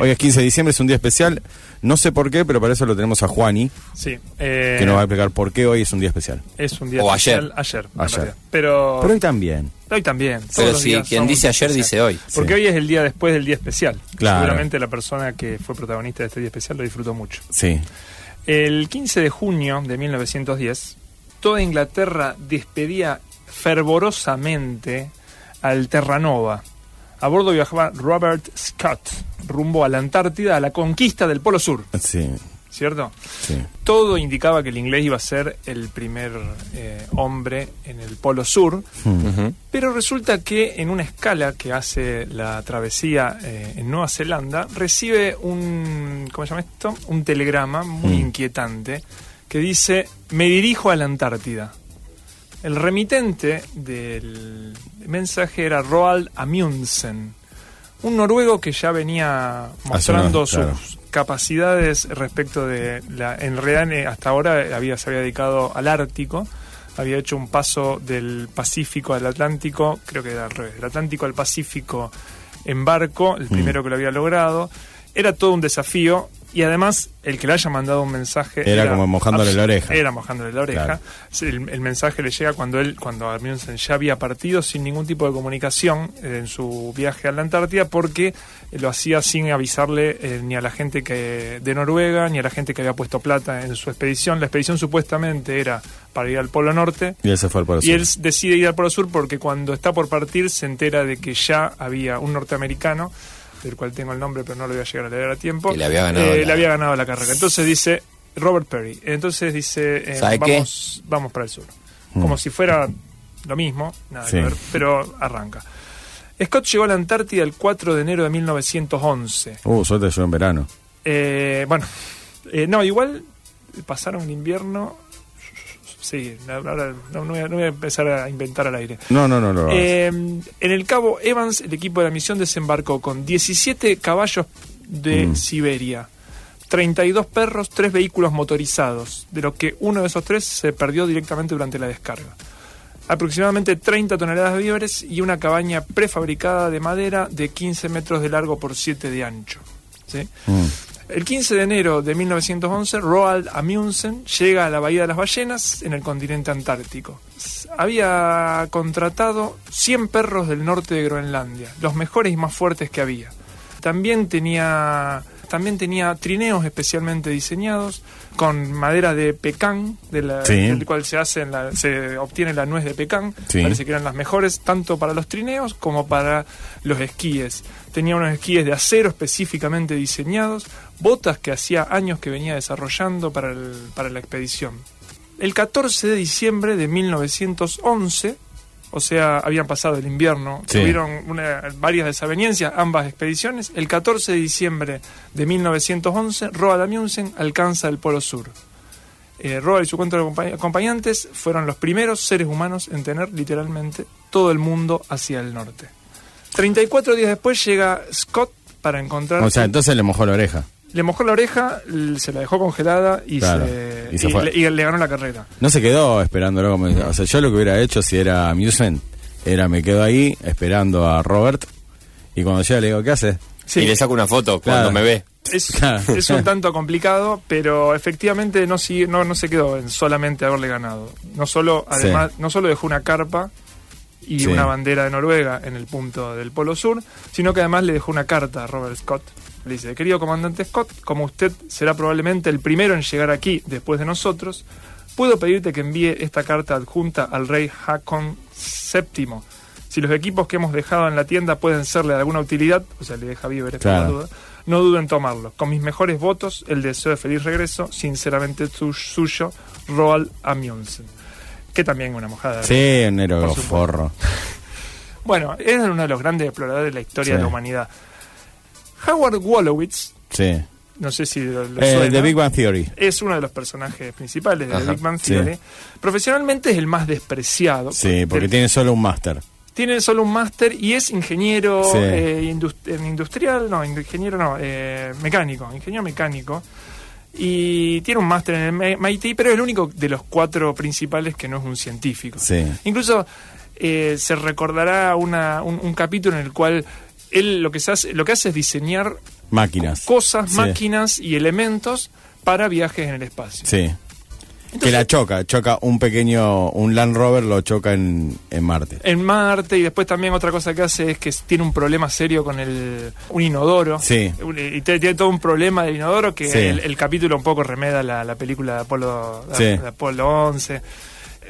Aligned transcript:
Hoy 0.00 0.10
es 0.10 0.18
15 0.18 0.38
de 0.40 0.44
diciembre, 0.44 0.70
es 0.70 0.80
un 0.80 0.86
día 0.86 0.96
especial. 0.96 1.42
No 1.82 1.96
sé 1.96 2.10
por 2.12 2.30
qué, 2.30 2.44
pero 2.44 2.60
para 2.60 2.72
eso 2.72 2.86
lo 2.86 2.94
tenemos 2.96 3.22
a 3.22 3.28
Juani, 3.28 3.70
Sí. 3.94 4.18
eh, 4.38 4.76
que 4.78 4.86
nos 4.86 4.96
va 4.96 5.00
a 5.00 5.02
explicar 5.04 5.30
por 5.30 5.52
qué 5.52 5.66
hoy 5.66 5.82
es 5.82 5.92
un 5.92 6.00
día 6.00 6.08
especial. 6.08 6.42
Es 6.56 6.80
un 6.80 6.90
día 6.90 7.02
O 7.02 7.08
especial. 7.14 7.52
Ayer. 7.56 7.86
Ayer. 7.96 8.12
realidad. 8.16 8.36
Pero, 8.50 8.98
Pero 9.02 9.14
hoy 9.14 9.20
también. 9.20 9.70
hoy 9.90 10.02
también. 10.02 10.40
todos 10.40 10.54
Pero 10.56 10.72
los 10.72 10.80
si 10.82 10.88
días 10.90 11.08
quien 11.08 11.26
dice 11.26 11.48
ayer 11.48 11.70
especial. 11.70 11.74
dice 11.84 12.00
hoy. 12.02 12.18
Porque 12.34 12.54
Sí. 12.54 12.60
hoy 12.60 12.66
es 12.66 12.74
el 12.74 12.86
día 12.88 13.02
después 13.02 13.32
del 13.34 13.44
día 13.44 13.54
especial. 13.54 14.00
Claro. 14.16 14.40
Seguramente 14.40 14.78
la 14.78 14.88
persona 14.88 15.32
que 15.34 15.58
fue 15.58 15.74
protagonista 15.74 16.22
de 16.22 16.26
este 16.28 16.40
día 16.40 16.48
especial 16.48 16.78
lo 16.78 16.84
disfrutó 16.84 17.14
mucho. 17.14 17.40
Sí. 17.50 17.80
El 18.46 18.88
15 18.88 19.20
de 19.20 19.28
junio 19.30 19.82
de 19.86 19.96
1910, 19.98 20.96
toda 21.40 21.60
Inglaterra 21.62 22.34
despedía 22.38 23.20
fervorosamente 23.46 25.10
al 25.62 25.88
Terranova. 25.88 26.62
A 27.20 27.28
bordo 27.28 27.50
viajaba 27.52 27.90
Robert 27.94 28.48
Scott, 28.56 29.00
rumbo 29.46 29.84
a 29.84 29.88
la 29.88 29.98
Antártida, 29.98 30.56
a 30.56 30.60
la 30.60 30.70
conquista 30.70 31.26
del 31.26 31.40
Polo 31.40 31.58
Sur, 31.58 31.84
Sí. 31.98 32.28
¿cierto? 32.70 33.10
Sí. 33.42 33.56
Todo 33.82 34.16
indicaba 34.18 34.62
que 34.62 34.68
el 34.68 34.78
inglés 34.78 35.04
iba 35.04 35.16
a 35.16 35.20
ser 35.20 35.56
el 35.66 35.88
primer 35.88 36.30
eh, 36.74 37.06
hombre 37.16 37.68
en 37.84 37.98
el 38.00 38.16
Polo 38.16 38.44
Sur, 38.44 38.84
Ujú. 39.04 39.54
pero 39.70 39.92
resulta 39.92 40.44
que 40.44 40.74
en 40.80 40.90
una 40.90 41.02
escala 41.02 41.54
que 41.54 41.72
hace 41.72 42.26
la 42.26 42.62
travesía 42.62 43.38
eh, 43.42 43.72
en 43.78 43.90
Nueva 43.90 44.08
Zelanda, 44.08 44.68
recibe 44.74 45.34
un, 45.40 46.28
¿cómo 46.32 46.46
se 46.46 46.50
llama 46.50 46.60
esto? 46.60 46.94
Un 47.08 47.24
telegrama 47.24 47.82
muy 47.82 48.16
Mm. 48.18 48.20
inquietante 48.26 49.02
que 49.48 49.58
dice, 49.58 50.06
me 50.30 50.44
dirijo 50.44 50.90
a 50.90 50.96
la 50.96 51.06
Antártida. 51.06 51.72
El 52.62 52.76
remitente 52.76 53.62
del 53.74 54.76
mensaje 55.06 55.64
era 55.64 55.80
Roald 55.82 56.28
Amundsen, 56.34 57.34
un 58.02 58.16
noruego 58.16 58.60
que 58.60 58.72
ya 58.72 58.90
venía 58.92 59.68
mostrando 59.84 60.44
claro. 60.44 60.76
sus 60.76 60.98
capacidades 61.10 62.08
respecto 62.08 62.66
de 62.66 63.02
la 63.10 63.34
en 63.36 63.56
realidad 63.56 63.92
eh, 63.92 64.06
hasta 64.06 64.30
ahora 64.30 64.76
había 64.76 64.96
se 64.96 65.08
había 65.10 65.20
dedicado 65.20 65.72
al 65.74 65.88
Ártico 65.88 66.46
había 66.96 67.16
hecho 67.16 67.36
un 67.36 67.48
paso 67.48 67.98
del 68.04 68.48
Pacífico 68.54 69.14
al 69.14 69.24
Atlántico 69.24 69.98
creo 70.04 70.22
que 70.22 70.32
era 70.32 70.44
al 70.44 70.50
revés 70.50 70.74
del 70.74 70.84
Atlántico 70.84 71.24
al 71.24 71.32
Pacífico 71.34 72.12
en 72.66 72.84
barco 72.84 73.36
Mm. 73.38 73.40
el 73.42 73.48
primero 73.48 73.82
que 73.82 73.88
lo 73.88 73.96
había 73.96 74.10
logrado 74.10 74.70
era 75.14 75.32
todo 75.32 75.52
un 75.52 75.60
desafío 75.62 76.28
y 76.54 76.62
además 76.62 77.10
el 77.22 77.38
que 77.38 77.46
le 77.46 77.52
haya 77.52 77.68
mandado 77.68 78.02
un 78.02 78.10
mensaje 78.10 78.62
Era 78.70 78.88
como 78.88 79.06
mojándole 79.06 79.52
la 79.52 79.64
oreja. 79.64 79.92
era 79.94 80.10
mojándole 80.10 80.50
la 80.52 80.62
oreja 80.62 80.84
Claro. 80.84 81.00
el, 81.42 81.68
el 81.68 81.80
mensaje 81.80 82.22
le 82.22 82.30
llega 82.30 82.54
cuando 82.54 82.80
él 82.80 82.96
cuando 82.98 83.28
Amundsen 83.28 83.76
ya 83.76 83.94
había 83.94 84.16
partido 84.18 84.62
sin 84.62 84.82
ningún 84.82 85.06
tipo 85.06 85.26
de 85.26 85.32
comunicación 85.34 86.10
eh, 86.22 86.38
en 86.40 86.46
su 86.46 86.94
viaje 86.96 87.28
a 87.28 87.32
la 87.32 87.42
Antártida 87.42 87.84
porque 87.84 88.32
lo 88.72 88.88
hacía 88.88 89.20
sin 89.20 89.50
avisarle 89.50 90.16
eh, 90.22 90.40
ni 90.42 90.56
a 90.56 90.62
la 90.62 90.70
gente 90.70 91.02
que 91.02 91.60
de 91.62 91.74
Noruega 91.74 92.28
ni 92.30 92.38
a 92.38 92.42
la 92.42 92.50
gente 92.50 92.72
que 92.72 92.80
había 92.82 92.94
puesto 92.94 93.20
plata 93.20 93.66
en 93.66 93.76
su 93.76 93.90
expedición 93.90 94.40
la 94.40 94.46
expedición 94.46 94.78
supuestamente 94.78 95.60
era 95.60 95.82
para 96.14 96.30
ir 96.30 96.38
al 96.38 96.48
Polo 96.48 96.72
Norte 96.72 97.14
Y 97.22 97.28
él 97.30 97.36
se 97.38 97.50
fue 97.50 97.60
al 97.60 97.66
Polo 97.66 97.80
y 97.80 97.82
Sur. 97.82 97.94
él 97.94 98.02
s- 98.02 98.18
decide 98.22 98.56
ir 98.56 98.66
al 98.68 98.74
Polo 98.74 98.88
Sur 98.88 99.08
porque 99.10 99.38
cuando 99.38 99.74
está 99.74 99.92
por 99.92 100.08
partir 100.08 100.48
se 100.48 100.64
entera 100.64 101.04
de 101.04 101.18
que 101.18 101.34
ya 101.34 101.72
había 101.78 102.18
un 102.18 102.32
norteamericano, 102.32 103.12
del 103.62 103.76
cual 103.76 103.92
tengo 103.92 104.12
el 104.12 104.18
nombre 104.18 104.44
pero 104.44 104.56
no 104.56 104.66
lo 104.66 104.74
voy 104.74 104.80
a 104.80 104.84
llegar 104.84 105.06
a 105.06 105.08
leer 105.10 105.30
a 105.30 105.36
tiempo, 105.36 105.72
le 105.74 105.84
había 105.84 106.02
ganado 106.04 106.26
eh, 106.26 106.40
la- 106.40 106.46
le 106.46 106.52
había 106.52 106.68
ganado 106.68 106.96
la 106.96 107.06
carrera. 107.06 107.32
Entonces 107.32 107.64
dice 107.66 108.02
Robert 108.36 108.66
Perry. 108.68 108.98
Entonces 109.04 109.52
dice, 109.52 110.12
eh, 110.12 110.20
vamos, 110.38 111.02
vamos 111.06 111.32
para 111.32 111.44
el 111.44 111.50
sur. 111.50 111.64
Mm. 112.14 112.20
Como 112.22 112.38
si 112.38 112.50
fuera 112.50 112.88
lo 113.46 113.56
mismo, 113.56 113.94
nada 114.10 114.28
que 114.30 114.36
ver, 114.42 114.54
pero 114.72 115.16
arranca. 115.20 115.62
Scott 116.44 116.64
llegó 116.66 116.84
a 116.84 116.86
la 116.88 116.94
Antártida 116.94 117.42
el 117.42 117.54
4 117.54 117.94
de 117.96 118.02
enero 118.02 118.22
de 118.24 118.30
1911. 118.30 119.58
Uh, 119.64 119.84
suerte 119.84 120.08
yo 120.10 120.22
en 120.24 120.30
verano. 120.30 120.66
Eh, 121.04 121.64
bueno, 121.68 121.84
eh, 122.52 122.66
no, 122.68 122.84
igual 122.84 123.24
pasaron 123.86 124.22
el 124.22 124.30
invierno. 124.30 124.96
Sí, 126.00 126.36
ahora 126.48 126.94
no, 127.12 127.24
no 127.24 127.32
voy 127.32 127.38
a, 127.40 127.48
no 127.48 127.56
voy 127.56 127.64
a 127.64 127.68
empezar 127.68 128.06
a 128.06 128.28
inventar 128.30 128.66
al 128.68 128.74
aire. 128.76 128.98
No, 129.10 129.26
no, 129.26 129.40
no, 129.40 129.52
no. 129.52 129.68
Eh, 129.70 130.06
en 130.06 130.42
el 130.60 130.84
cabo 130.86 131.18
Evans, 131.20 131.60
el 131.60 131.72
equipo 131.72 132.00
de 132.00 132.06
la 132.08 132.12
misión 132.12 132.38
desembarcó 132.38 133.00
con 133.00 133.26
17 133.26 133.96
caballos 133.96 134.46
de 134.86 135.26
Mm. 135.26 135.36
Siberia, 135.36 136.08
32 136.68 137.26
perros, 137.26 137.68
3 137.70 137.92
vehículos 137.92 138.32
motorizados, 138.32 139.26
de 139.30 139.42
los 139.42 139.54
que 139.54 139.76
uno 139.80 140.00
de 140.02 140.06
esos 140.06 140.24
tres 140.24 140.44
se 140.44 140.72
perdió 140.72 141.06
directamente 141.06 141.54
durante 141.54 141.78
la 141.78 141.88
descarga. 141.88 142.36
Aproximadamente 143.08 143.76
30 143.76 144.18
toneladas 144.18 144.54
de 144.54 144.62
víveres 144.62 145.02
y 145.02 145.20
una 145.22 145.38
cabaña 145.38 145.80
prefabricada 145.82 146.68
de 146.70 146.78
madera 146.78 147.26
de 147.30 147.48
15 147.48 147.88
metros 147.88 148.20
de 148.22 148.28
largo 148.28 148.58
por 148.58 148.74
7 148.76 149.10
de 149.10 149.24
ancho. 149.24 149.60
¿sí? 150.06 150.28
Mm. 150.46 150.64
El 151.08 151.24
15 151.24 151.54
de 151.54 151.62
enero 151.62 152.02
de 152.02 152.14
1911, 152.14 153.00
Roald 153.00 153.48
Amundsen 153.54 154.26
llega 154.26 154.66
a 154.66 154.70
la 154.70 154.78
Bahía 154.78 155.02
de 155.02 155.08
las 155.08 155.16
Ballenas 155.16 155.82
en 155.82 155.94
el 155.94 156.02
continente 156.02 156.50
antártico. 156.50 157.18
Había 157.78 158.66
contratado 158.68 159.56
100 159.70 160.08
perros 160.08 160.48
del 160.48 160.66
norte 160.66 160.96
de 160.96 161.04
Groenlandia, 161.04 161.72
los 161.80 161.94
mejores 161.94 162.30
y 162.32 162.36
más 162.36 162.54
fuertes 162.54 162.90
que 162.90 163.00
había. 163.00 163.30
También 163.80 164.28
tenía, 164.28 165.22
también 165.48 165.78
tenía 165.78 166.14
trineos 166.14 166.64
especialmente 166.64 167.30
diseñados 167.30 168.02
con 168.36 168.72
madera 168.72 169.14
de 169.14 169.32
pecan, 169.34 169.98
de 170.10 170.22
la- 170.22 170.44
Sí. 170.44 170.54
del 170.54 170.84
cual 170.84 171.04
se, 171.04 171.16
hace 171.18 171.44
la- 171.46 171.72
se 171.72 172.16
obtiene 172.18 172.52
la 172.54 172.66
nuez 172.66 172.84
de 172.84 172.94
pecan. 172.94 173.34
Sí. 173.48 173.62
Parece 173.62 173.84
que 173.84 173.90
eran 173.92 174.04
las 174.04 174.14
mejores 174.14 174.60
tanto 174.60 174.98
para 174.98 175.14
los 175.14 175.26
trineos 175.26 175.74
como 175.74 176.06
para 176.06 176.44
los 176.84 177.00
esquíes. 177.00 177.64
Tenía 177.92 178.16
unos 178.16 178.32
esquíes 178.32 178.64
de 178.64 178.72
acero 178.72 179.08
específicamente 179.08 179.94
diseñados, 179.94 180.66
botas 181.00 181.38
que 181.38 181.50
hacía 181.52 181.86
años 181.90 182.18
que 182.20 182.30
venía 182.30 182.54
desarrollando 182.54 183.32
para, 183.32 183.50
el- 183.52 183.88
para 183.94 184.10
la 184.10 184.18
expedición. 184.20 184.74
El 185.38 185.54
14 185.54 186.08
de 186.08 186.16
diciembre 186.16 186.76
de 186.76 186.88
1911, 186.88 188.36
o 188.90 189.00
sea, 189.00 189.38
habían 189.38 189.66
pasado 189.66 189.96
el 189.96 190.06
invierno, 190.06 190.62
Sí. 190.66 190.78
tuvieron 190.80 191.10
una- 191.28 191.62
varias 191.76 192.06
desavenencias, 192.06 192.72
ambas 192.76 193.06
expediciones. 193.06 193.72
El 193.74 193.86
14 193.88 194.32
de 194.32 194.38
diciembre 194.38 195.00
de 195.34 195.46
1911, 195.46 196.48
Roald 196.52 196.82
Amundsen 196.82 197.32
alcanza 197.36 197.88
el 197.88 197.98
Polo 197.98 198.20
Sur. 198.20 198.50
Eh, 199.40 199.60
Roald 199.60 199.86
y 199.86 199.88
su 199.88 199.96
cuento 199.96 200.16
de 200.16 200.22
acompa- 200.22 200.54
acompañantes 200.54 201.28
fueron 201.32 201.66
los 201.66 201.76
primeros 201.76 202.20
seres 202.20 202.48
humanos 202.48 202.88
en 202.92 203.04
tener 203.04 203.32
literalmente 203.32 204.04
todo 204.30 204.50
el 204.50 204.58
mundo 204.58 205.02
hacia 205.08 205.40
el 205.40 205.54
norte. 205.54 205.86
34 206.54 207.14
días 207.14 207.28
después 207.28 207.64
llega 207.64 208.02
Scott 208.12 208.50
para 208.82 208.98
encontrar... 209.00 209.42
O 209.42 209.50
sea, 209.50 209.64
entonces 209.64 209.94
le 209.94 210.02
mojó 210.02 210.26
la 210.26 210.32
oreja. 210.32 210.64
Le 210.92 211.02
mojó 211.02 211.22
la 211.24 211.32
oreja, 211.32 211.82
se 212.16 212.32
la 212.32 212.40
dejó 212.40 212.58
congelada 212.58 213.22
y, 213.26 213.40
Claro, 213.40 213.66
se, 213.66 214.08
y 214.12 214.18
se 214.18 214.28
y 214.28 214.32
fue. 214.32 214.44
le, 214.44 214.56
y 214.56 214.70
le 214.70 214.84
ganó 214.84 214.96
la 214.96 215.08
carrera. 215.08 215.46
No 215.60 215.68
se 215.68 215.82
quedó 215.82 216.22
esperándolo 216.22 216.70
como... 216.72 216.86
O 216.86 217.12
sea, 217.12 217.24
yo 217.26 217.40
lo 217.42 217.50
que 217.50 217.56
hubiera 217.56 217.78
hecho 217.80 218.00
si 218.02 218.16
era 218.16 218.48
Amusement 218.48 219.02
era 219.44 219.68
me 219.68 219.82
quedo 219.82 220.02
ahí 220.02 220.36
esperando 220.42 221.06
a 221.08 221.22
Robert 221.22 221.64
y 222.34 222.42
cuando 222.42 222.62
llega 222.62 222.80
le 222.80 222.86
digo, 222.88 223.02
¿qué 223.02 223.10
hace? 223.10 223.38
Sí. 223.66 223.80
Y 223.80 223.86
le 223.86 223.96
saco 223.96 224.14
una 224.14 224.26
foto 224.26 224.60
Claro. 224.60 224.84
cuando 224.84 224.92
me 225.00 225.02
ve. 225.04 225.24
Es, 225.52 225.70
Claro. 225.78 226.00
es 226.16 226.30
un 226.30 226.42
tanto 226.42 226.72
complicado, 226.72 227.42
pero 227.48 227.94
efectivamente 227.94 228.66
no, 228.66 228.78
sigue- 228.78 229.06
no, 229.06 229.24
no 229.24 229.34
se 229.34 229.48
quedó 229.50 229.76
en 229.76 229.90
solamente 229.90 230.46
haberle 230.46 230.68
ganado. 230.68 231.12
No 231.34 231.46
solo, 231.46 231.84
además, 231.88 232.32
no 232.38 232.48
solo 232.48 232.68
dejó 232.68 232.86
una 232.86 233.02
carpa 233.02 233.50
y 234.26 234.40
Sí. 234.40 234.46
una 234.46 234.64
bandera 234.64 235.04
de 235.04 235.10
Noruega 235.10 235.60
en 235.62 235.76
el 235.76 235.84
punto 235.86 236.34
del 236.34 236.50
Polo 236.50 236.74
Sur, 236.76 237.02
sino 237.32 237.52
que 237.52 237.60
además 237.60 237.84
le 237.84 237.92
dejó 237.94 238.10
una 238.10 238.24
carta 238.24 238.64
a 238.64 238.66
Robert 238.66 238.96
Scott. 238.96 239.22
Le 239.68 239.74
dice, 239.74 239.94
querido 239.94 240.18
comandante 240.18 240.64
Scott, 240.64 240.88
como 241.04 241.24
usted 241.24 241.52
será 241.68 241.94
probablemente 241.94 242.48
el 242.50 242.58
primero 242.60 242.94
en 242.94 243.02
llegar 243.02 243.30
aquí 243.30 243.62
después 243.66 244.00
de 244.00 244.06
nosotros, 244.06 244.64
puedo 245.14 245.38
pedirte 245.38 245.72
que 245.72 245.80
envíe 245.80 246.16
esta 246.20 246.42
carta 246.42 246.74
adjunta 246.74 247.24
al 247.24 247.46
rey 247.48 247.70
Hakon 247.86 248.36
VII. 249.14 249.28
Si 249.88 250.00
los 250.00 250.10
equipos 250.10 250.46
que 250.46 250.56
hemos 250.56 250.72
dejado 250.72 251.08
en 251.08 251.16
la 251.16 251.24
tienda 251.24 251.56
pueden 251.56 251.84
serle 251.84 252.14
de 252.14 252.20
alguna 252.20 252.40
utilidad, 252.40 252.84
o 253.00 253.04
sea, 253.04 253.16
le 253.16 253.26
deja 253.26 253.48
víveres 253.48 253.80
Claro. 253.80 254.02
la 254.04 254.08
duda, 254.10 254.28
no 254.66 254.80
duden 254.80 255.02
en 255.02 255.08
tomarlos. 255.08 255.52
Con 255.54 255.70
mis 255.70 255.80
mejores 255.80 256.18
votos, 256.20 256.64
el 256.68 256.82
deseo 256.82 257.10
de 257.10 257.16
feliz 257.16 257.42
regreso, 257.44 257.90
sinceramente 257.90 258.66
su- 258.68 258.92
suyo, 258.92 259.52
Roald 259.88 260.30
Amundsen. 260.42 261.06
Que 261.74 261.84
también 261.84 262.14
una 262.14 262.28
mojada. 262.28 262.60
de 262.62 262.64
Sí, 262.64 263.06
un 263.34 263.54
forro. 263.56 264.12
Bueno, 265.24 265.56
es 265.58 265.78
uno 265.78 266.02
de 266.02 266.08
los 266.08 266.20
grandes 266.20 266.48
exploradores 266.48 266.86
de 266.86 266.92
la 266.94 267.00
historia 267.00 267.32
Sí. 267.34 267.36
de 267.36 267.42
la 267.42 267.46
humanidad. 267.48 267.88
Howard 269.06 269.38
Wolowitz, 269.40 270.12
Sí. 270.30 270.56
no 270.98 271.10
sé 271.12 271.26
si 271.26 271.40
lo, 271.40 271.64
lo 271.64 271.80
Eh, 271.82 271.94
suena, 271.94 272.10
The 272.12 272.22
Big 272.22 272.34
Bang 272.34 272.52
Theory. 272.52 272.90
es 272.96 273.22
uno 273.22 273.34
de 273.34 273.40
los 273.40 273.50
personajes 273.50 274.12
principales 274.12 274.68
de 274.68 274.74
The 274.78 274.90
Big 274.92 275.00
Bang 275.00 275.18
sí. 275.20 275.32
Theory. 275.32 275.58
Profesionalmente 276.00 276.70
es 276.70 276.78
el 276.78 276.86
más 276.86 277.06
despreciado. 277.06 277.92
Sí, 277.92 278.26
porque 278.26 278.42
Del- 278.42 278.50
tiene 278.50 278.68
solo 278.68 278.92
un 278.92 279.02
máster. 279.02 279.40
tiene 279.74 280.00
solo 280.00 280.22
un 280.24 280.32
máster 280.32 280.72
y 280.74 280.94
es 280.94 281.10
ingeniero 281.10 281.84
Sí. 281.84 281.98
eh, 281.98 282.50
en 282.86 283.06
industrial, 283.06 283.70
no, 283.70 283.84
ingeniero 283.84 284.36
no, 284.36 284.56
eh, 284.58 285.12
mecánico, 285.22 285.70
ingeniero 285.72 286.02
mecánico. 286.02 286.62
Y 287.34 288.00
tiene 288.00 288.18
un 288.20 288.26
máster 288.26 288.54
en 288.56 288.82
el 288.82 288.96
MIT, 288.98 289.34
pero 289.36 289.50
es 289.50 289.54
el 289.54 289.60
único 289.60 289.88
de 289.94 290.08
los 290.08 290.22
cuatro 290.24 290.74
principales 290.74 291.36
que 291.36 291.46
no 291.46 291.58
es 291.58 291.64
un 291.64 291.76
científico. 291.76 292.38
Sí. 292.40 292.64
Incluso 292.84 293.24
eh, 293.76 294.16
se 294.18 294.34
recordará 294.34 295.14
una- 295.14 295.62
un, 295.62 295.78
un 295.80 295.94
capítulo 295.94 296.36
en 296.36 296.44
el 296.44 296.52
cual 296.52 296.84
él 297.30 297.62
lo 297.62 297.70
que, 297.70 297.80
se 297.80 297.92
hace, 297.92 298.12
lo 298.14 298.24
que 298.24 298.32
hace 298.32 298.48
es 298.50 298.54
diseñar 298.54 299.16
Máquinas. 299.50 300.04
cosas, 300.04 300.50
Sí. 300.50 300.56
máquinas 300.56 301.18
y 301.18 301.36
elementos 301.36 302.10
para 302.44 302.68
viajes 302.68 303.08
en 303.08 303.14
el 303.14 303.22
espacio. 303.22 303.66
Sí. 303.66 303.90
que 304.82 304.90
la 304.90 305.06
choca, 305.06 305.46
choca 305.46 305.78
un 305.80 305.98
pequeño, 305.98 306.68
un 306.72 306.94
Land 306.94 307.16
Rover 307.16 307.42
lo 307.42 307.62
choca 307.62 307.94
en, 307.94 308.38
en 308.50 308.62
Marte. 308.64 308.98
En 309.02 309.22
Marte 309.24 309.78
y 309.78 309.82
después 309.82 310.06
también 310.06 310.34
otra 310.34 310.50
cosa 310.50 310.74
que 310.74 310.82
hace 310.82 311.12
es 311.12 311.18
que 311.18 311.32
tiene 311.46 311.64
un 311.64 311.72
problema 311.72 312.10
serio 312.10 312.44
con 312.44 312.60
el 312.60 313.10
un 313.30 313.42
inodoro. 313.42 313.98
Sí. 313.98 314.30
Un- 314.42 314.58
Y 314.58 314.82
tiene 314.82 315.14
todo 315.14 315.30
un 315.30 315.38
problema 315.38 315.84
del 315.84 315.96
inodoro 315.96 316.34
que 316.34 316.50
Sí. 316.52 316.58
el, 316.58 316.80
el 316.80 316.96
capítulo 316.98 317.38
un 317.38 317.42
poco 317.42 317.62
remeda 317.62 318.02
la, 318.02 318.22
la 318.24 318.34
película 318.34 318.74
de 318.74 318.80
Apolo, 318.82 319.46
Sí. 319.54 319.64
de 319.64 319.88
Apolo 319.88 320.48
11. 320.48 320.74
Eh, 320.74 320.80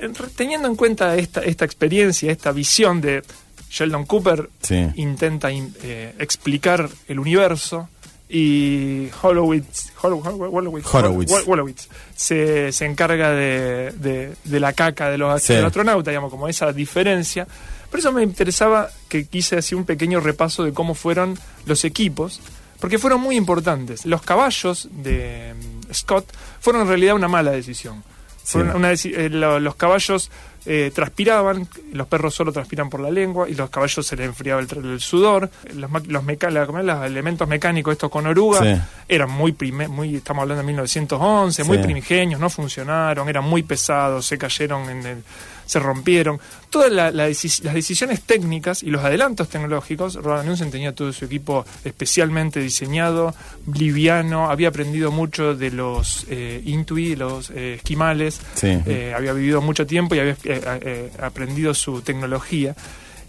re- 0.01 0.29
Teniendo 0.37 0.69
en 0.69 0.77
cuenta 0.77 1.17
esta, 1.17 1.41
esta 1.41 1.65
experiencia, 1.65 2.31
esta 2.31 2.53
visión 2.53 3.01
de 3.01 3.25
Sheldon 3.71 4.05
Cooper 4.07 4.49
Sí. 4.63 4.87
intenta 4.97 5.51
in- 5.51 5.75
eh, 5.83 6.15
explicar 6.19 6.89
el 7.09 7.19
universo 7.19 7.89
y 8.31 9.09
Horowitz, 9.23 9.91
Horowitz. 10.03 11.47
Wolowitz 11.47 11.89
se, 12.15 12.73
se 12.73 12.85
encarga 12.85 13.31
de, 13.31 13.93
de- 13.93 14.35
de 14.45 14.61
la 14.61 14.73
caca 14.75 15.11
de 15.11 15.19
los, 15.19 15.43
Sí. 15.43 15.55
del 15.55 15.65
astronauta, 15.65 16.11
digamos, 16.11 16.31
como 16.31 16.49
esa 16.49 16.73
diferencia. 16.73 17.47
Por 17.91 18.01
eso 18.01 18.13
me 18.13 18.23
interesaba 18.23 18.91
que 19.09 19.27
quise 19.27 19.57
hacer 19.57 19.77
un 19.77 19.85
pequeño 19.85 20.21
repaso 20.21 20.63
de 20.65 20.73
cómo 20.75 20.95
fueron 20.95 21.39
los 21.65 21.85
equipos, 21.85 22.41
porque 22.81 22.99
fueron 22.99 23.21
muy 23.23 23.37
importantes. 23.37 24.05
Los 24.05 24.21
caballos 24.23 24.89
de 24.93 25.55
mm, 25.89 25.93
Scott 25.95 26.27
fueron 26.61 26.83
en 26.83 26.89
realidad 26.89 27.15
una 27.15 27.29
mala 27.29 27.51
decisión. 27.51 28.05
Sí. 28.45 28.57
una 28.59 28.91
deci- 28.93 29.13
eh, 29.15 29.29
lo- 29.29 29.61
los 29.61 29.75
caballos 29.75 30.31
eh, 30.67 30.91
transpiraban, 30.95 31.67
los 31.93 32.07
perros 32.07 32.35
solo 32.35 32.53
transpiran 32.53 32.91
por 32.91 33.01
la 33.01 33.11
lengua 33.11 33.49
y 33.49 33.55
los 33.55 33.71
caballos 33.71 34.07
se 34.07 34.17
les 34.17 34.27
enfriaba 34.27 34.61
el, 34.61 35.01
sudor. 35.01 35.51
Los, 35.75 35.91
los, 36.09 36.23
meca- 36.25 36.51
los 36.51 37.05
elementos 37.07 37.49
mecánicos, 37.49 37.93
estos 37.93 38.11
con 38.11 38.27
oruga, 38.27 38.61
Sí. 38.63 38.81
eran 39.09 39.31
muy, 39.31 39.55
muy, 39.89 40.17
estamos 40.17 40.43
hablando 40.43 40.63
de 40.63 40.67
1911, 40.67 41.65
muy 41.65 41.79
primigenios, 41.79 42.41
no 42.41 42.51
funcionaron, 42.51 43.29
eran 43.29 43.45
muy 43.45 43.63
pesados, 43.63 44.27
se 44.27 44.37
cayeron, 44.39 44.89
en 44.91 45.07
el, 45.07 45.23
se 45.65 45.79
rompieron. 45.79 46.41
Todas 46.71 46.91
la- 46.91 47.11
la 47.11 47.29
deci- 47.29 47.63
las 47.63 47.75
decisiones 47.75 48.23
técnicas 48.23 48.83
y 48.83 48.91
los 48.91 49.05
adelantos 49.05 49.49
tecnológicos, 49.49 50.15
Roland 50.15 50.43
Amundsen 50.45 50.71
tenía 50.71 50.95
todo 50.95 51.13
su 51.13 51.25
equipo 51.27 51.65
especialmente 51.85 52.61
diseñado, 52.61 53.35
liviano, 53.75 54.51
había 54.51 54.69
aprendido 54.69 55.11
mucho 55.11 55.55
de 55.55 55.71
los 55.71 56.27
eh, 56.31 56.63
Intui, 56.65 57.17
los 57.17 57.51
eh, 57.51 57.75
esquimales, 57.75 58.41
Sí. 58.55 58.79
eh, 58.87 59.15
había 59.17 59.33
vivido 59.33 59.61
mucho 59.61 59.87
tiempo 59.87 60.15
y 60.15 60.21
había 60.21 60.37
eh, 60.65 61.11
aprendido 61.21 61.75
su 61.75 62.03
tecnología. 62.03 62.75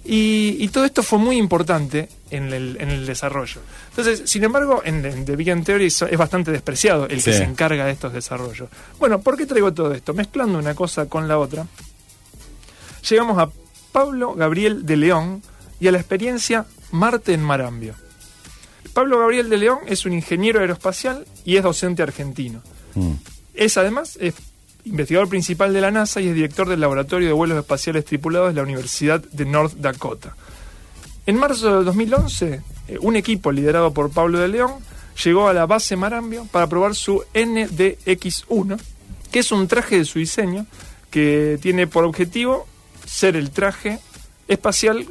Y, 0.06 0.56
y 0.60 0.70
todo 0.70 0.86
esto 0.86 1.04
fue 1.04 1.20
muy 1.20 1.36
importante 1.38 2.08
en 2.32 2.54
el, 2.54 2.78
en 2.80 2.90
el 2.90 3.06
desarrollo. 3.06 3.60
Entonces, 3.90 4.24
sin 4.30 4.44
embargo, 4.46 4.82
en, 4.86 5.06
en 5.06 5.26
The 5.26 5.36
Big 5.36 5.50
Bang 5.50 5.64
Theory 5.64 5.88
es 5.88 6.18
bastante 6.18 6.52
despreciado 6.52 7.04
el 7.04 7.22
que 7.22 7.34
Sí. 7.34 7.38
se 7.40 7.44
encarga 7.44 7.86
de 7.86 7.92
estos 7.92 8.14
desarrollos. 8.14 8.70
Bueno, 8.98 9.20
¿por 9.20 9.36
qué 9.38 9.46
traigo 9.46 9.74
todo 9.74 9.94
esto? 9.94 10.14
Mezclando 10.14 10.58
una 10.58 10.74
cosa 10.74 11.08
con 11.08 11.28
la 11.28 11.38
otra, 11.38 11.68
llegamos 13.10 13.38
a 13.38 13.50
Pablo 13.92 14.36
Gabriel 14.36 14.86
de 14.86 14.98
León 14.98 15.42
y 15.80 15.88
a 15.88 15.92
la 15.92 16.00
experiencia 16.00 16.66
Marte 16.92 17.34
en 17.34 17.42
Marambio. 17.44 17.94
Pablo 18.94 19.20
Gabriel 19.20 19.50
de 19.50 19.58
León 19.58 19.80
es 19.86 20.06
un 20.06 20.14
ingeniero 20.14 20.60
aeroespacial 20.62 21.26
y 21.46 21.58
es 21.58 21.64
docente 21.64 22.04
argentino. 22.04 22.62
Mm. 22.96 23.12
Es 23.54 23.78
además 23.78 24.18
es 24.22 24.34
investigador 24.90 25.30
principal 25.30 25.74
de 25.74 25.82
la 25.82 25.92
NASA 25.92 26.20
y 26.22 26.28
es 26.28 26.36
director 26.36 26.68
del 26.68 26.80
Laboratorio 26.80 27.28
de 27.28 27.34
Vuelos 27.34 27.58
Espaciales 27.58 28.06
Tripulados 28.06 28.50
de 28.50 28.56
la 28.56 28.64
Universidad 28.64 29.22
de 29.22 29.46
North 29.46 29.74
Dakota. 29.76 30.36
En 31.26 31.36
marzo 31.38 31.80
de 31.80 31.84
2011, 31.86 32.62
eh, 32.88 32.98
un 33.02 33.16
equipo 33.16 33.52
liderado 33.52 33.94
por 33.94 34.12
Pablo 34.12 34.40
de 34.40 34.48
León 34.48 34.74
llegó 35.24 35.48
a 35.48 35.54
la 35.54 35.66
base 35.66 35.96
Marambio 35.96 36.46
para 36.52 36.68
probar 36.68 36.96
su 36.96 37.24
NDX-1, 37.34 38.80
que 39.32 39.40
es 39.40 39.52
un 39.52 39.68
traje 39.68 39.98
de 40.00 40.06
su 40.06 40.20
diseño 40.20 40.66
que 41.12 41.60
tiene 41.62 41.88
por 41.88 42.04
objetivo 42.04 42.68
ser 43.06 43.36
el 43.36 43.52
traje 43.52 44.00
espacial 44.48 45.06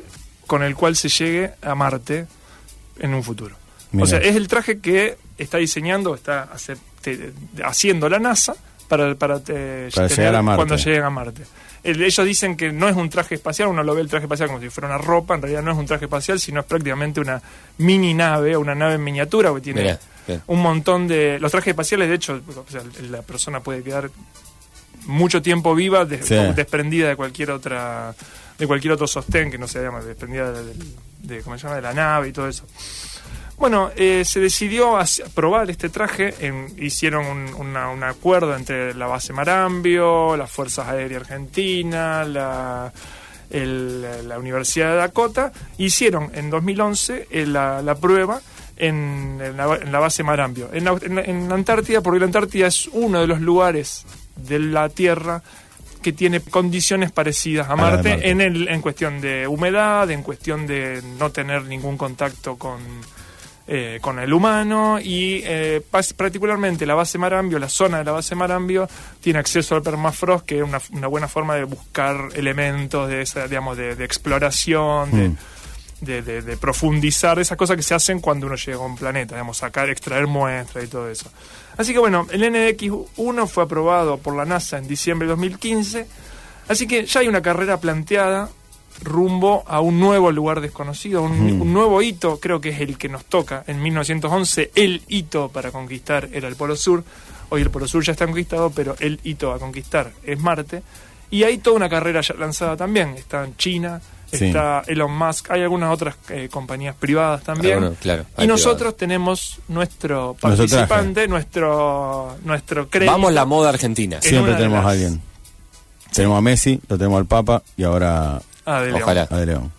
con 0.47 0.63
el 0.63 0.75
cual 0.75 0.97
se 0.97 1.09
llegue 1.09 1.53
a 1.63 1.75
Marte 1.75 2.27
en 2.99 3.15
un 3.15 3.23
futuro. 3.23 3.57
O 3.99 4.07
sea, 4.07 4.19
es 4.19 4.37
el 4.37 4.49
traje 4.49 4.81
que 4.81 5.17
está 5.39 5.59
diseñando, 5.59 6.15
está 6.15 6.43
hace- 6.45 6.77
te- 7.01 7.33
haciendo 7.65 8.09
la 8.09 8.19
NASA 8.19 8.55
para, 8.89 9.15
para, 9.15 9.39
Para 9.39 10.07
llegar 10.09 10.35
a 10.35 10.43
Marte. 10.43 10.57
cuando 10.57 10.77
lleguen 10.77 11.03
a 11.05 11.11
Marte. 11.11 11.43
El- 11.85 12.03
ellos 12.03 12.27
dicen 12.27 12.57
que 12.57 12.73
no 12.73 12.89
es 12.89 12.97
un 12.97 13.09
traje 13.09 13.37
espacial, 13.37 13.69
uno 13.69 13.83
lo 13.85 13.95
ve 13.95 14.01
el 14.01 14.09
traje 14.09 14.25
espacial 14.25 14.49
como 14.49 14.61
si 14.61 14.69
fuera 14.69 14.89
una 14.89 14.99
ropa, 14.99 15.35
en 15.37 15.43
realidad 15.43 15.63
no 15.63 15.71
es 15.73 15.79
un 15.79 15.87
traje 15.87 16.07
espacial, 16.07 16.41
sino 16.41 16.61
es 16.61 16.67
prácticamente 16.67 17.21
una 17.21 17.41
mini 17.79 18.15
nave 18.15 18.57
una 18.57 18.75
nave 18.75 18.95
en 18.95 19.05
miniatura 19.05 19.53
que 19.55 19.61
tiene 19.61 19.83
Mirá, 19.83 20.43
un 20.49 20.61
montón 20.61 21.07
de... 21.07 21.39
Los 21.41 21.53
trajes 21.53 21.69
espaciales, 21.71 22.09
de 22.09 22.15
hecho, 22.17 22.41
o 22.49 22.71
sea, 22.71 22.83
la 23.11 23.23
persona 23.23 23.61
puede 23.61 23.83
quedar 23.83 24.11
mucho 25.07 25.41
tiempo 25.41 25.75
viva, 25.75 26.05
de- 26.05 26.23
Sí. 26.23 26.35
desprendida 26.55 27.09
de 27.09 27.17
cualquier 27.17 27.51
otra 27.53 28.15
de 28.59 28.67
cualquier 28.67 28.93
otro 28.95 29.07
sostén 29.07 29.53
que 29.53 29.57
no 29.59 29.69
se 29.69 29.81
llama 29.81 30.01
desprendida 30.01 30.51
de, 30.51 30.65
de- 30.65 30.85
de- 31.23 31.43
¿cómo 31.43 31.57
se 31.57 31.63
llama? 31.63 31.77
de 31.77 31.83
la 31.83 31.95
nave 31.95 32.29
y 32.29 32.33
todo 32.33 32.49
eso. 32.49 32.65
Bueno, 33.59 33.91
eh, 33.97 34.23
se 34.25 34.39
decidió 34.39 34.97
probar 35.35 35.69
este 35.71 35.89
traje, 35.89 36.33
en- 36.47 36.69
hicieron 36.79 37.27
un, 37.27 37.55
una- 37.55 37.91
un 37.91 38.05
acuerdo 38.05 38.55
entre 38.55 38.95
la 38.95 39.07
base 39.07 39.33
Marambio, 39.33 40.37
las 40.37 40.51
Fuerzas 40.51 40.87
Aéreas 40.89 41.23
Argentinas, 41.23 42.29
la, 42.29 42.93
el- 43.51 44.29
la 44.29 44.39
Universidad 44.39 44.91
de 44.91 44.97
Dakota, 44.97 45.53
hicieron 45.77 46.31
en 46.35 46.51
2011 46.51 47.27
eh, 47.31 47.47
la, 47.47 47.83
la 47.83 47.97
prueba 47.97 48.41
en, 48.77 49.41
en 49.43 49.57
la, 49.57 49.75
en 49.83 49.91
la 49.91 49.99
base 49.99 50.23
Marambio, 50.23 50.71
en, 50.73 50.85
la- 50.85 50.97
en 51.03 51.15
la- 51.17 51.23
en 51.23 51.49
la 51.49 51.55
Antártida, 51.57 52.01
porque 52.01 52.21
la 52.21 52.27
Antártida 52.27 52.69
es 52.69 52.87
uno 52.93 53.21
de 53.21 53.27
los 53.27 53.41
lugares 53.41 54.07
de 54.37 54.61
la 54.61 54.89
Tierra 54.89 55.43
que 56.01 56.13
tiene 56.13 56.41
condiciones 56.41 57.11
parecidas 57.11 57.69
a 57.69 57.75
Marte, 57.75 58.11
Marte. 58.11 58.31
en, 58.31 58.41
el, 58.41 58.69
en 58.69 58.81
cuestión 58.81 59.21
de 59.21 59.49
humedad, 59.49 60.09
en 60.13 60.23
cuestión 60.23 60.65
de 60.69 61.03
no 61.19 61.31
tener 61.33 61.65
ningún 61.65 61.99
contacto 61.99 62.57
con, 62.57 62.79
eh, 63.71 63.99
con 64.01 64.19
el 64.19 64.33
humano 64.33 64.99
y 64.99 65.43
eh, 65.45 65.83
particularmente 66.17 66.87
la 66.87 66.95
base 66.95 67.19
Marambio, 67.19 67.59
la 67.59 67.69
zona 67.69 67.99
de 67.99 68.05
la 68.05 68.13
base 68.13 68.35
Marambio, 68.35 68.89
tiene 69.21 69.39
acceso 69.39 69.75
al 69.77 69.83
permafrost, 69.83 70.47
que 70.47 70.59
es 70.59 70.63
una, 70.65 70.81
una 70.93 71.07
buena 71.07 71.29
forma 71.29 71.55
de 71.55 71.65
buscar 71.65 72.31
elementos 72.35 73.09
de, 73.09 73.21
esa, 73.23 73.47
digamos, 73.47 73.77
de, 73.77 73.95
de 73.95 74.05
exploración, 74.05 75.11
de, 75.13 75.29
Mm. 75.29 75.37
de, 76.01 76.23
de- 76.23 76.43
de 76.43 76.57
profundizar, 76.57 77.39
esas 77.41 77.59
cosas 77.59 77.77
que 77.77 77.83
se 77.83 77.93
hacen 77.95 78.21
cuando 78.21 78.47
uno 78.47 78.55
llega 78.57 78.79
a 78.79 78.87
un 78.87 78.97
planeta, 78.97 79.35
digamos, 79.35 79.59
sacar, 79.59 79.91
extraer 79.91 80.27
muestras 80.29 80.85
y 80.85 80.87
todo 80.89 81.11
eso. 81.11 81.31
Así 81.77 81.93
que 81.93 81.99
bueno, 81.99 82.27
el 82.31 82.43
NDX-1 82.45 83.47
fue 83.49 83.65
aprobado 83.65 84.17
por 84.19 84.35
la 84.35 84.45
NASA 84.45 84.79
en 84.79 84.87
diciembre 84.89 85.27
de 85.27 85.31
2015, 85.31 86.07
así 86.69 86.87
que 86.87 87.05
ya 87.05 87.21
hay 87.21 87.29
una 87.29 87.43
carrera 87.43 87.79
planteada 87.81 88.49
rumbo 89.03 89.65
a 89.67 89.81
un 89.81 90.01
nuevo 90.01 90.31
lugar 90.33 90.61
desconocido, 90.61 91.23
un, 91.23 91.57
Mm. 91.59 91.63
un 91.63 91.73
nuevo 91.73 92.03
hito, 92.03 92.39
creo 92.41 92.61
que 92.61 92.71
es 92.71 92.81
el 92.81 92.99
que 92.99 93.09
nos 93.09 93.25
toca. 93.25 93.65
En 93.67 93.83
1911 93.83 94.71
el 94.75 95.03
hito 95.09 95.49
para 95.49 95.71
conquistar 95.71 96.29
era 96.33 96.49
el 96.49 96.57
Polo 96.57 96.77
Sur, 96.77 97.05
hoy 97.51 97.63
el 97.63 97.71
Polo 97.71 97.87
Sur 97.89 98.03
ya 98.05 98.13
está 98.13 98.27
conquistado, 98.27 98.71
pero 98.71 98.97
el 99.01 99.21
hito 99.25 99.53
a 99.53 99.59
conquistar 99.59 100.13
es 100.25 100.39
Marte. 100.41 100.83
Y 101.31 101.43
hay 101.45 101.59
toda 101.59 101.77
una 101.77 101.89
carrera 101.91 102.21
ya 102.23 102.35
lanzada 102.35 102.77
también, 102.77 103.11
está 103.11 103.45
en 103.45 103.57
China, 103.57 104.01
Sí. 104.33 104.47
está 104.47 104.83
Elon 104.87 105.13
Musk, 105.17 105.51
hay 105.51 105.63
algunas 105.63 105.91
otras 105.93 106.17
eh, 106.31 106.49
compañías 106.51 106.95
privadas 106.95 107.43
también. 107.45 107.75
Algunos, 107.79 107.99
claro, 107.99 108.25
y 108.37 108.47
nosotros 108.47 108.95
tenemos 108.97 109.59
nuestro 109.69 110.37
Nuestro 110.43 110.67
participante, 110.67 111.27
nuestro 111.29 112.37
nuestro 112.45 112.89
crédito. 112.91 113.13
Vamos 113.13 113.33
la 113.33 113.45
moda 113.47 113.71
argentina. 113.71 114.17
En 114.17 114.23
Siempre 114.23 114.55
tenemos 114.55 114.79
las- 114.79 114.87
a 114.87 114.91
alguien. 114.91 115.21
Tenemos 116.13 116.39
a 116.39 116.41
Messi, 116.41 116.81
lo 116.89 116.97
tenemos 116.99 117.19
al 117.19 117.27
Papa 117.27 117.63
y 117.77 117.85
ahora 117.85 118.37
Ah. 118.37 118.43
Ojalá. 118.95 119.27
a 119.31 119.37
De 119.37 119.47
León. 119.47 119.78